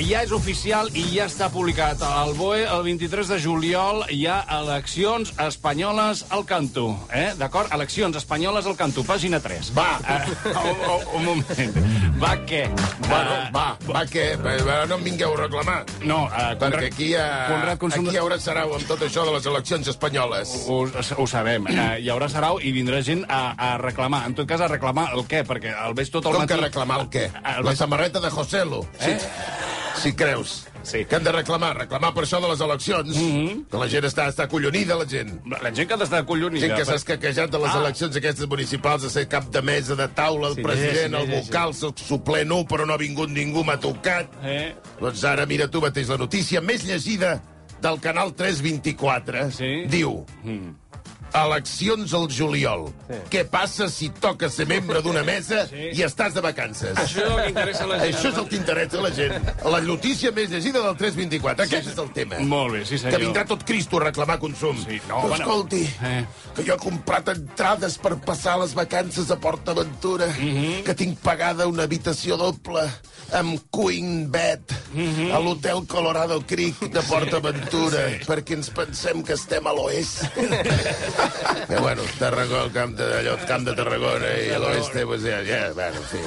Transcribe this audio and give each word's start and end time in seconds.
Ja 0.00 0.22
és 0.24 0.32
oficial 0.32 0.88
i 0.96 1.02
ja 1.12 1.26
està 1.28 1.46
publicat. 1.52 2.00
Al 2.02 2.32
BOE, 2.34 2.62
el 2.64 2.82
23 2.86 3.28
de 3.30 3.36
juliol, 3.42 4.00
hi 4.10 4.24
ha 4.26 4.40
eleccions 4.56 5.30
espanyoles 5.44 6.24
al 6.34 6.42
canto. 6.48 6.86
Eh? 7.14 7.30
D'acord? 7.38 7.70
Eleccions 7.76 8.16
espanyoles 8.18 8.66
al 8.66 8.74
canto, 8.80 9.04
pàgina 9.06 9.38
3. 9.44 9.70
Va. 9.76 10.00
Uh, 10.00 10.56
un, 10.56 11.04
un 11.20 11.24
moment. 11.28 11.76
Va 12.20 12.32
què? 12.48 12.62
Bueno, 13.06 13.36
va, 13.54 13.66
va 13.86 14.02
què? 14.08 14.24
Va, 14.42 14.56
No 14.90 14.96
em 14.98 15.04
vingueu 15.06 15.36
a 15.36 15.40
reclamar. 15.44 15.76
No, 16.02 16.24
uh, 16.26 16.50
Perquè 16.60 16.88
aquí, 16.90 17.10
ha, 17.14 17.28
Conrad, 17.52 17.78
consum... 17.84 18.08
aquí 18.08 18.16
hi 18.16 18.20
haurà 18.22 18.40
serau 18.42 18.74
amb 18.76 18.88
tot 18.88 19.04
això 19.06 19.26
de 19.28 19.36
les 19.36 19.46
eleccions 19.52 19.92
espanyoles. 19.94 20.56
Ho, 20.72 20.80
ho 20.90 21.26
sabem. 21.30 21.68
Uh, 21.70 22.00
hi 22.00 22.10
haurà 22.10 22.28
sarau 22.32 22.58
i 22.58 22.72
vindrà 22.74 23.02
gent 23.06 23.22
a, 23.28 23.42
a 23.54 23.70
reclamar. 23.84 24.24
En 24.26 24.34
tot 24.34 24.48
cas, 24.50 24.64
a 24.64 24.70
reclamar 24.72 25.10
el 25.14 25.22
què? 25.30 25.44
Perquè 25.46 25.76
el 25.86 25.94
veig 25.98 26.10
tot 26.10 26.24
el 26.26 26.34
Com 26.40 26.46
matí... 26.46 26.56
que 26.56 26.60
reclamar 26.64 27.02
el 27.04 27.10
què? 27.12 27.28
El 27.36 27.62
La 27.62 27.70
veig- 27.70 27.78
samarreta 27.84 28.20
de 28.24 28.32
Joselo. 28.34 28.82
Eh? 29.04 29.16
Si 29.96 30.12
creus. 30.14 30.66
Sí. 30.82 31.04
Que 31.04 31.16
hem 31.16 31.24
de 31.24 31.32
reclamar? 31.32 31.74
Reclamar 31.76 32.14
per 32.16 32.22
això 32.24 32.38
de 32.40 32.48
les 32.48 32.60
eleccions. 32.64 33.16
Que 33.70 33.76
la 33.78 33.86
gent 33.92 34.04
està, 34.08 34.28
està 34.32 34.46
acollonida, 34.46 34.96
la 34.96 35.04
gent. 35.08 35.34
La 35.50 35.70
gent 35.74 35.86
que 35.88 35.94
ha 35.94 35.98
d'estar 36.00 36.22
collonida. 36.24 36.62
Gent 36.66 36.76
que 36.78 36.86
s'ha 36.88 36.94
escaquejat 36.96 37.50
de 37.52 37.58
les 37.58 37.74
Ah. 37.74 37.80
eleccions 37.82 38.16
aquestes 38.16 38.48
municipals 38.48 39.04
a 39.04 39.10
ser 39.10 39.26
cap 39.28 39.50
de 39.50 39.60
mesa, 39.62 39.94
de 39.94 40.08
taula, 40.08 40.48
el 40.48 40.54
Sí, 40.54 40.62
president, 40.62 41.14
sí, 41.14 41.20
el 41.20 41.26
sí, 41.26 41.32
sí. 41.32 41.40
vocal, 41.50 41.68
el 41.68 41.74
suplent 42.08 42.50
1, 42.52 42.64
però 42.66 42.86
no 42.86 42.94
ha 42.94 42.96
vingut 42.96 43.28
ningú, 43.28 43.62
m'ha 43.64 43.76
tocat. 43.78 44.30
Eh? 44.42 44.74
Doncs 45.00 45.24
ara 45.24 45.44
mira 45.46 45.68
tu 45.68 45.80
mateix 45.82 46.08
la 46.08 46.16
notícia 46.16 46.60
més 46.62 46.82
llegida 46.84 47.42
del 47.82 48.00
canal 48.00 48.32
324. 48.34 49.50
Sí? 49.52 49.84
Diu... 49.86 50.24
Eleccions 51.34 52.12
al 52.14 52.26
juliol. 52.32 52.88
Sí. 53.08 53.18
Què 53.30 53.44
passa 53.48 53.88
si 53.88 54.08
toques 54.10 54.54
ser 54.54 54.66
membre 54.66 55.00
d'una 55.02 55.22
mesa 55.22 55.66
Sí. 55.68 55.90
i 55.94 56.02
estàs 56.02 56.34
de 56.34 56.40
vacances? 56.40 56.96
Això 56.96 57.22
és 57.22 57.30
el 57.30 57.36
que 57.42 57.48
interessa 57.48 57.84
a 57.84 57.86
la 57.86 57.98
gent. 57.98 58.14
Això 58.14 58.28
és 58.32 58.38
el 58.38 58.48
que 58.48 58.56
interessa 58.56 58.98
a 58.98 59.02
la 59.02 59.10
gent. 59.14 59.50
La 59.64 59.80
notícia 59.80 60.32
més 60.32 60.50
llegida 60.50 60.80
del 60.82 60.96
324. 60.96 61.64
Aquest 61.64 61.88
és 61.92 61.98
el 61.98 62.10
tema. 62.12 62.38
Molt 62.40 62.72
bé, 62.74 62.84
sí 62.84 62.98
senyor. 62.98 63.18
Que 63.18 63.24
vindrà 63.26 63.44
tot 63.46 63.64
Cristo 63.64 63.98
a 64.00 64.04
reclamar 64.04 64.38
consum. 64.38 64.76
Sí, 64.84 65.00
no, 65.08 65.20
Però 65.22 65.28
bueno. 65.28 65.44
escolti, 65.44 65.82
Eh. 66.02 66.24
que 66.56 66.64
jo 66.64 66.74
he 66.74 66.78
comprat 66.78 67.28
entrades 67.28 67.98
per 67.98 68.16
passar 68.20 68.58
les 68.58 68.74
vacances 68.74 69.30
a 69.30 69.36
PortAventura, 69.38 70.26
Mhm. 70.26 70.82
que 70.84 70.94
tinc 70.94 71.18
pagada 71.20 71.66
una 71.66 71.84
habitació 71.84 72.36
doble 72.36 72.82
amb 73.32 73.60
Queen 73.70 74.30
Bed 74.30 74.60
Mhm. 74.92 75.30
a 75.32 75.38
l'hotel 75.38 75.86
Colorado 75.86 76.40
Creek 76.46 76.80
de 76.90 77.00
PortAventura, 77.02 78.18
perquè 78.26 78.54
ens 78.54 78.70
pensem 78.70 79.22
que 79.22 79.34
estem 79.34 79.64
a 79.66 79.72
l'oest. 79.72 80.24
que 81.66 81.76
bueno, 81.80 82.02
Tarragona, 82.18 82.64
el 82.64 82.72
camp 82.72 82.96
de, 82.98 83.08
allò, 83.20 83.36
el 83.38 83.46
camp 83.48 83.66
de 83.68 83.74
Tarragona 83.78 84.30
i 84.44 84.50
a 84.54 84.60
l'oeste, 84.62 85.04
pues, 85.06 85.26
ja, 85.26 85.42
ja, 85.46 85.60
bueno, 85.76 86.00
en 86.00 86.08
fi. 86.12 86.22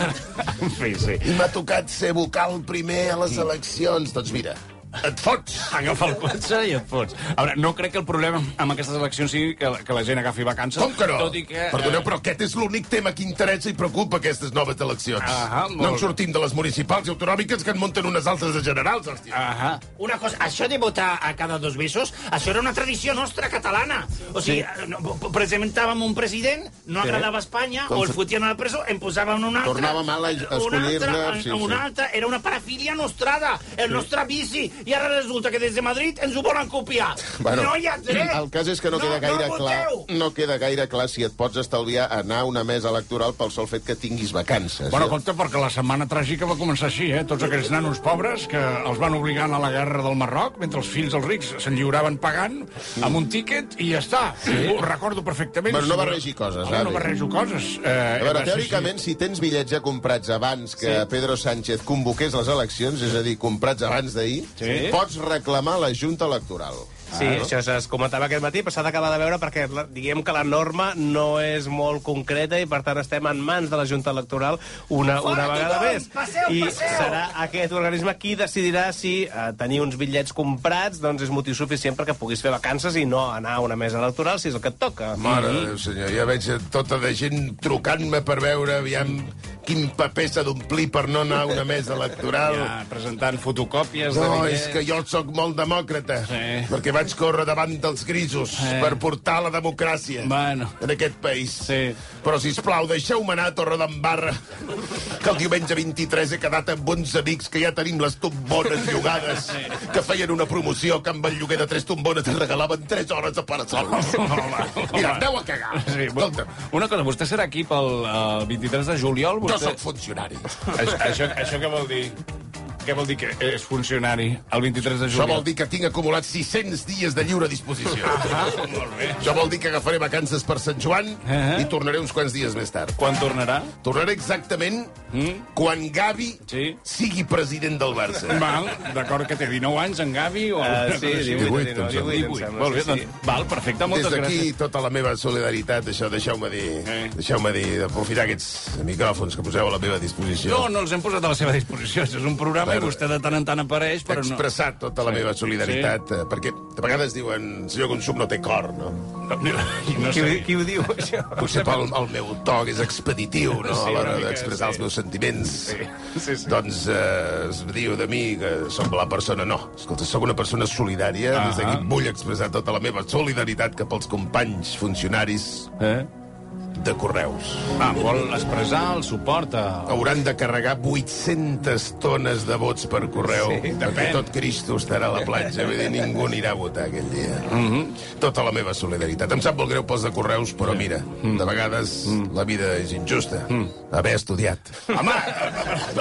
En 0.63 0.77
fi, 0.79 0.93
sí. 0.99 1.17
I 1.29 1.37
m'ha 1.39 1.49
tocat 1.53 1.91
ser 1.91 2.13
vocal 2.17 2.61
primer 2.67 3.09
a 3.13 3.19
les 3.23 3.37
eleccions. 3.41 4.13
Doncs 4.15 4.33
mira, 4.35 4.55
et 5.01 5.23
fots. 5.23 5.57
Agafa 5.73 6.09
el 6.11 6.15
cotxe 6.21 6.59
i 6.69 6.75
et 6.77 6.87
fots. 6.89 7.17
A 7.33 7.41
veure, 7.41 7.57
no 7.59 7.73
crec 7.77 7.95
que 7.95 8.01
el 8.01 8.07
problema 8.07 8.41
amb 8.61 8.75
aquestes 8.75 8.97
eleccions 8.99 9.31
sigui 9.33 9.55
que, 9.59 9.71
que 9.85 9.97
la 9.97 10.03
gent 10.07 10.21
agafi 10.21 10.45
vacances. 10.47 10.81
Com 10.83 10.93
que 10.97 11.07
no? 11.09 11.19
Tot 11.25 11.37
i 11.39 11.43
que... 11.49 11.67
Perdoneu, 11.73 12.01
eh, 12.01 12.05
però 12.05 12.19
aquest 12.19 12.43
és 12.47 12.55
l'únic 12.59 12.89
tema 12.91 13.13
que 13.15 13.25
interessa 13.25 13.71
i 13.71 13.77
preocupa 13.77 14.19
aquestes 14.21 14.53
noves 14.55 14.79
eleccions. 14.83 15.25
Molt 15.73 15.81
no 15.81 15.93
en 15.93 15.99
sortim 16.01 16.33
de 16.35 16.41
les 16.43 16.55
municipals 16.57 17.09
i 17.09 17.13
autonòmiques 17.13 17.65
que 17.65 17.73
en 17.73 17.81
munten 17.81 18.07
unes 18.09 18.27
altres 18.29 18.55
de 18.57 18.63
generals, 18.65 19.09
hòstia. 19.09 19.33
Ahà. 19.39 19.71
Una 20.03 20.19
cosa, 20.21 20.39
això 20.45 20.69
de 20.69 20.79
votar 20.81 21.17
a 21.21 21.33
cada 21.39 21.59
dos 21.59 21.77
mesos, 21.79 22.13
això 22.31 22.53
era 22.53 22.61
una 22.63 22.73
tradició 22.73 23.15
nostra 23.17 23.49
catalana. 23.49 24.03
O 24.33 24.41
sigui, 24.41 24.61
sí. 24.63 24.89
no, 24.91 25.17
presentàvem 25.33 26.03
un 26.05 26.15
president, 26.17 26.67
no 26.85 27.03
agradava 27.03 27.41
a 27.41 27.43
Espanya, 27.43 27.87
Com 27.89 28.01
o 28.01 28.07
el 28.07 28.13
fotien 28.15 28.45
a 28.45 28.53
la 28.53 28.59
presó, 28.59 28.83
en 28.89 28.99
posàvem 29.01 29.41
un 29.41 29.57
altre. 29.57 29.73
Tornava 29.73 30.03
mal 30.05 30.27
a 30.29 30.33
un 30.33 30.43
escollir-ne, 30.43 31.09
altre, 31.09 31.41
sí, 31.43 31.51
un 31.53 31.69
sí. 31.69 31.77
altre, 31.79 32.09
era 32.13 32.27
una 32.27 32.41
parafília 32.43 32.95
nostrada, 32.95 33.57
el 33.77 33.91
nostre 33.93 34.25
vici, 34.29 34.65
i 34.85 34.93
ara 34.93 35.09
resulta 35.17 35.51
que 35.51 35.59
des 35.59 35.75
de 35.75 35.81
Madrid 35.81 36.19
ens 36.23 36.35
ho 36.35 36.41
volen 36.45 36.69
copiar. 36.69 37.13
no 37.43 37.75
hi 37.77 37.87
ha 37.87 37.97
dret. 37.97 38.31
el 38.35 38.49
cas 38.53 38.67
és 38.67 38.81
que 38.81 38.91
no, 38.91 38.99
queda 38.99 39.19
gaire 39.19 39.47
no 39.47 39.57
clar 39.57 39.77
voteu. 39.89 40.17
no 40.17 40.31
queda 40.33 40.57
gaire 40.57 40.87
clar 40.87 41.07
si 41.09 41.23
et 41.23 41.33
pots 41.37 41.57
estalviar 41.57 42.07
anar 42.11 42.39
a 42.41 42.45
una 42.45 42.63
mesa 42.63 42.89
electoral 42.89 43.33
pel 43.33 43.51
sol 43.51 43.67
fet 43.67 43.83
que 43.85 43.95
tinguis 43.95 44.31
vacances. 44.33 44.89
Bueno, 44.91 45.07
eh? 45.07 45.09
compte, 45.09 45.33
perquè 45.33 45.59
la 45.61 45.69
setmana 45.73 46.07
tràgica 46.09 46.45
va 46.49 46.55
començar 46.59 46.87
així, 46.89 47.11
eh? 47.11 47.23
Tots 47.27 47.43
aquells 47.47 47.69
nanos 47.71 47.99
pobres 48.03 48.47
que 48.47 48.59
els 48.59 48.99
van 48.99 49.13
obligant 49.15 49.53
a 49.53 49.59
la 49.59 49.71
guerra 49.71 50.03
del 50.03 50.15
Marroc, 50.19 50.57
mentre 50.61 50.79
els 50.81 50.87
fills 50.89 51.13
dels 51.13 51.25
rics 51.27 51.53
se'n 51.63 51.75
lliuraven 51.77 52.17
pagant 52.17 52.61
amb 53.01 53.15
un 53.19 53.27
tíquet 53.29 53.77
i 53.79 53.91
ja 53.93 53.99
està. 54.03 54.23
Ho 54.73 54.79
recordo 54.83 55.23
perfectament. 55.23 55.73
Bueno, 55.75 55.87
no 55.93 55.97
barregi 55.97 56.33
coses, 56.33 56.67
Home, 56.67 56.83
no 56.83 56.91
barrejo 56.91 57.29
coses. 57.29 57.77
Eh, 57.83 58.19
A 58.21 58.23
veure, 58.23 58.43
teòricament, 58.47 58.99
si 58.99 59.15
tens 59.19 59.39
bitllets 59.43 59.71
ja 59.71 59.81
comprats 59.81 60.29
abans 60.29 60.75
que 60.75 60.91
Sí. 60.93 61.05
Pedro 61.09 61.35
Sánchez 61.37 61.81
convoqués 61.83 62.33
les 62.33 62.47
eleccions, 62.47 63.01
és 63.01 63.13
a 63.15 63.21
dir, 63.25 63.37
comprats 63.37 63.81
abans 63.83 64.13
d'ahir, 64.13 64.43
Sí. 64.59 64.65
Pots 64.93 65.19
reclamar 65.21 65.79
la 65.81 65.93
Junta 65.95 66.29
Electoral. 66.29 66.83
Sí, 67.13 67.27
ah, 67.29 67.43
això 67.45 67.75
es 67.77 67.85
comentava 67.85 68.25
aquest 68.25 68.41
matí, 68.41 68.63
però 68.65 68.73
s'ha 68.73 68.83
d'acabar 68.85 69.11
de 69.13 69.19
veure 69.21 69.37
perquè 69.37 69.67
la, 69.69 69.83
diguem 69.85 70.23
que 70.25 70.33
la 70.33 70.41
norma 70.47 70.87
no 70.97 71.37
és 71.43 71.67
molt 71.69 72.01
concreta 72.05 72.57
i 72.57 72.65
per 72.69 72.79
tant 72.85 72.97
estem 72.97 73.27
en 73.29 73.41
mans 73.43 73.69
de 73.69 73.77
la 73.77 73.85
Junta 73.85 74.09
Electoral 74.09 74.57
una, 74.89 75.19
Fora 75.21 75.33
una 75.35 75.45
vegada 75.51 75.77
tothom! 75.77 75.91
més. 75.91 76.07
Passeu, 76.15 76.49
I 76.49 76.63
passeu! 76.65 76.95
serà 76.97 77.21
aquest 77.45 77.75
organisme 77.77 78.15
qui 78.17 78.33
decidirà 78.39 78.87
si 78.97 79.13
eh, 79.27 79.47
tenir 79.59 79.83
uns 79.85 79.97
bitllets 79.99 80.33
comprats 80.33 81.03
doncs 81.03 81.27
és 81.27 81.33
motiu 81.33 81.53
suficient 81.57 81.97
perquè 81.99 82.17
puguis 82.17 82.41
fer 82.41 82.55
vacances 82.55 82.97
i 82.97 83.05
no 83.05 83.27
anar 83.29 83.59
a 83.59 83.65
una 83.67 83.77
mesa 83.77 84.01
electoral 84.01 84.41
si 84.41 84.49
és 84.49 84.57
el 84.57 84.65
que 84.65 84.73
et 84.73 84.81
toca. 84.81 85.13
Mare 85.21 85.53
de 85.53 85.65
Déu, 85.69 85.79
senyor, 85.85 86.09
ja 86.17 86.25
veig 86.29 86.49
tota 86.73 86.97
de 87.03 87.13
gent 87.13 87.53
trucant-me 87.61 88.23
per 88.25 88.41
veure 88.41 88.79
aviam 88.81 89.19
quin 89.65 89.89
paper 89.95 90.25
s'ha 90.29 90.43
d'omplir 90.43 90.89
per 90.91 91.05
no 91.09 91.21
anar 91.23 91.41
a 91.43 91.45
una 91.45 91.63
mesa 91.63 91.93
electoral. 91.95 92.55
Ja, 92.59 92.85
presentant 92.89 93.39
fotocòpies 93.39 94.13
de 94.13 94.19
No, 94.21 94.41
bitllets. 94.41 94.61
és 94.61 94.67
que 94.73 94.83
jo 94.85 94.97
sóc 95.05 95.27
molt 95.33 95.55
demòcrata, 95.57 96.25
Sí. 96.27 96.67
perquè 96.73 96.91
vaig 96.91 97.13
córrer 97.15 97.45
davant 97.45 97.71
dels 97.81 98.03
grisos 98.05 98.57
Eh. 98.61 98.79
per 98.81 98.97
portar 98.99 99.41
la 99.43 99.49
democràcia 99.51 100.27
Bueno. 100.27 100.69
en 100.81 100.91
aquest 100.91 101.15
país. 101.15 101.51
Sí. 101.51 101.95
Però, 102.23 102.39
si 102.39 102.51
plau, 102.61 102.87
deixeu-me 102.87 103.33
anar 103.33 103.47
a 103.47 103.55
Torredembarra, 103.55 104.33
que 105.23 105.29
el 105.29 105.37
diumenge 105.37 105.75
23 105.75 106.31
he 106.33 106.39
quedat 106.39 106.69
amb 106.69 106.87
uns 106.89 107.15
amics 107.15 107.47
que 107.49 107.59
ja 107.61 107.71
tenim 107.73 107.99
les 107.99 108.17
tombones 108.17 108.85
llogades, 108.91 109.49
que 109.93 110.01
feien 110.01 110.31
una 110.31 110.45
promoció 110.45 111.01
que 111.01 111.09
amb 111.09 111.25
el 111.25 111.37
lloguer 111.39 111.57
de 111.59 111.67
tres 111.67 111.85
tombones 111.85 112.27
et 112.27 112.37
regalaven 112.37 112.85
3 112.87 113.09
hores 113.11 113.33
de 113.33 113.43
parasol. 113.43 113.87
Mira, 114.93 115.15
aneu 115.15 115.37
a 115.37 115.43
cagar. 115.45 115.83
Sí, 115.87 116.07
una 116.71 116.87
cosa, 116.87 117.03
vostè 117.03 117.25
serà 117.25 117.43
aquí 117.43 117.63
pel 117.63 118.03
eh, 118.05 118.45
23 118.47 118.87
de 118.87 118.97
juliol? 118.99 119.39
jo 119.52 119.52
Vostè... 119.53 119.73
sóc 119.73 119.83
funcionari. 119.87 120.39
Això, 120.77 120.97
això, 121.09 121.29
això 121.45 121.61
què 121.61 121.71
vol 121.71 121.87
dir? 121.91 122.07
Què 122.83 122.93
vol 122.97 123.05
dir 123.07 123.15
que 123.15 123.29
és 123.39 123.63
funcionari 123.63 124.25
el 124.51 124.61
23 124.61 124.99
de 124.99 125.05
Això 125.07 125.21
juliol? 125.21 125.37
vol 125.37 125.43
dir 125.47 125.53
que 125.55 125.65
tinc 125.71 125.85
acumulat 125.87 126.25
600 126.27 126.81
dies 126.85 127.15
de 127.15 127.23
lliure 127.23 127.47
disposició. 127.47 128.03
Ah, 128.33 128.49
molt 128.73 128.97
bé. 128.99 129.07
Això 129.21 129.33
vol 129.37 129.49
dir 129.49 129.59
que 129.63 129.69
agafaré 129.69 129.97
vacances 130.01 130.43
per 130.43 130.57
Sant 130.59 130.79
Joan 130.83 131.13
Eh. 131.27 131.61
i 131.61 131.65
tornaré 131.71 131.99
uns 131.99 132.11
quants 132.11 132.33
dies 132.33 132.55
més 132.55 132.71
tard. 132.71 132.91
Quan 132.97 133.15
tornarà? 133.21 133.61
Tornaré 133.83 134.11
exactament 134.11 134.85
Mm? 135.13 135.53
quan 135.53 135.91
Gavi 135.93 136.37
Sí. 136.47 136.75
sigui 136.83 137.23
president 137.23 137.79
del 137.79 137.93
Barça. 137.95 138.27
Val, 138.39 138.65
d'acord 138.93 139.27
que 139.27 139.35
té 139.37 139.47
19 139.47 139.77
anys, 139.79 139.99
en 139.99 140.11
Gavi? 140.13 140.51
O 140.51 140.59
Uh, 140.59 140.91
sí, 140.93 140.99
cosa 140.99 141.07
així? 141.07 141.35
18, 141.35 141.57
18, 141.59 141.87
18, 141.87 141.89
18, 141.89 142.11
em 142.11 142.21
18, 142.23 142.39
sembla, 142.39 142.59
molt 142.63 142.75
bé, 142.75 142.83
doncs, 142.83 143.07
val, 143.23 143.45
perfecte, 143.45 143.79
Des 143.79 143.87
moltes 143.89 144.11
d'aquí 144.11 144.37
gràcies. 144.39 144.57
tota 144.57 144.81
la 144.81 144.89
meva 144.89 145.15
solidaritat, 145.15 145.85
això 145.85 146.09
deixeu-me 146.09 146.49
dir, 146.49 146.83
Eh. 146.87 147.09
deixeu-me 147.15 147.51
dir, 147.53 147.79
d'aprofitar 147.79 148.23
aquests 148.25 148.79
micròfons 148.83 149.35
que 149.35 149.43
poseu 149.43 149.67
a 149.67 149.71
la 149.71 149.79
meva 149.79 149.99
disposició. 149.99 150.49
No, 150.49 150.69
no 150.69 150.79
els 150.79 150.91
hem 150.91 151.01
posat 151.01 151.23
a 151.23 151.27
la 151.29 151.35
seva 151.35 151.51
disposició. 151.53 152.03
És 152.03 152.15
un 152.15 152.35
programa 152.35 152.72
Bueno, 152.73 152.87
i 152.87 152.89
vostè 152.91 153.07
de 153.11 153.19
tant 153.23 153.37
en 153.37 153.45
tant 153.45 153.61
apareix, 153.63 154.03
però 154.07 154.21
no... 154.23 154.27
expressat 154.33 154.79
tota 154.81 155.03
la 155.07 155.11
Sí. 155.13 155.19
meva 155.21 155.33
solidaritat, 155.37 156.11
eh, 156.11 156.23
perquè 156.31 156.51
de 156.75 156.81
vegades 156.81 157.13
diuen, 157.13 157.69
senyor 157.69 157.89
Consum 157.93 158.17
no 158.17 158.27
té 158.27 158.39
cor, 158.41 158.71
no? 158.73 158.91
no, 159.29 159.35
no, 159.37 159.51
no 159.99 160.11
Qui, 160.11 160.19
sé. 160.19 160.43
qui 160.45 160.55
ho 160.55 160.63
diu, 160.67 160.81
això? 160.95 161.21
Potser 161.37 161.63
pel 161.67 161.85
el 161.87 162.09
meu 162.11 162.33
to, 162.45 162.57
que 162.65 162.71
és 162.75 162.79
expeditiu, 162.83 163.53
no?, 163.63 163.73
Sí, 163.75 163.87
a 163.89 163.93
l'hora 163.95 164.17
d'expressar 164.23 164.67
sí. 164.67 164.71
els 164.73 164.79
meus 164.83 164.93
sentiments. 164.99 165.53
Sí, 165.71 165.77
sí, 166.19 166.35
sí. 166.43 166.49
Doncs 166.51 166.87
eh, 166.91 167.47
es 167.49 167.63
diu 167.73 167.95
de 167.99 168.07
mi 168.07 168.23
que 168.41 168.53
sóc 168.73 168.91
la 168.93 169.07
persona... 169.09 169.45
No, 169.45 169.59
escolta, 169.77 170.05
sóc 170.05 170.23
una 170.23 170.35
persona 170.35 170.65
solidària. 170.69 171.37
Ah. 171.39 171.45
Des 171.49 171.61
d'aquí 171.61 171.87
vull 171.89 172.07
expressar 172.11 172.49
tota 172.51 172.71
la 172.75 172.79
meva 172.83 173.03
solidaritat 173.07 173.75
cap 173.79 173.93
als 173.93 174.07
companys 174.11 174.75
funcionaris 174.79 175.69
Eh? 175.81 176.03
De 176.83 176.93
Correus. 176.99 177.53
Ah, 177.79 177.91
vol 177.95 178.19
expressar 178.35 178.81
el 178.97 179.03
suport 179.05 179.53
a... 179.55 179.63
Hauran 179.93 180.23
de 180.25 180.33
carregar 180.39 180.77
800 180.81 181.99
tones 182.03 182.45
de 182.47 182.57
vots 182.59 182.87
per 182.91 183.03
correu, 183.13 183.51
Sí, 183.63 183.71
perquè 183.79 184.09
tot 184.15 184.31
Cristo 184.33 184.77
estarà 184.81 185.07
a 185.11 185.13
la 185.19 185.23
platja. 185.27 185.65
Vull 185.67 185.77
dir, 185.79 185.89
ningú 185.93 186.25
anirà 186.27 186.51
a 186.53 186.57
votar 186.59 186.87
aquell 186.89 187.07
dia. 187.13 187.37
Tota 188.23 188.43
la 188.47 188.51
meva 188.55 188.73
solidaritat. 188.75 189.31
Em 189.35 189.41
sap 189.43 189.57
molt 189.59 189.71
greu 189.71 189.85
pels 189.87 190.03
de 190.07 190.11
Correus, 190.15 190.53
però 190.57 190.75
mira, 190.77 190.99
de 191.23 191.47
vegades 191.47 191.93
la 192.35 192.43
vida 192.47 192.73
és 192.81 192.91
injusta. 192.97 193.43
Haver 193.93 194.15
estudiat. 194.17 194.73
Home, 194.91 195.15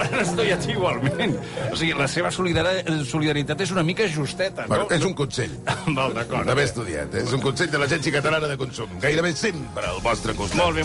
han 0.02 0.18
estudiat 0.24 0.66
igualment. 0.72 1.36
O 1.70 1.76
sigui, 1.78 1.92
la 1.98 2.08
seva 2.10 2.30
solidari- 2.34 2.82
solidaritat 3.08 3.60
és 3.66 3.70
una 3.74 3.84
mica 3.86 4.06
justeta, 4.10 4.66
no? 4.70 4.86
És 4.90 5.04
un 5.06 5.14
consell. 5.18 5.54
Val, 5.98 6.14
d'acord. 6.16 6.46
D'haver 6.48 6.66
estudiat. 6.70 7.14
És 7.22 7.32
un 7.36 7.42
consell 7.44 7.70
de 7.72 7.80
l'Agència 7.82 8.14
Catalana 8.18 8.48
de 8.50 8.56
Consum. 8.60 8.98
Gairebé 9.02 9.34
sempre 9.36 9.86
al 9.90 10.00
vostre 10.04 10.34
costat. 10.38 10.61
Molt 10.62 10.76
bé. 10.76 10.82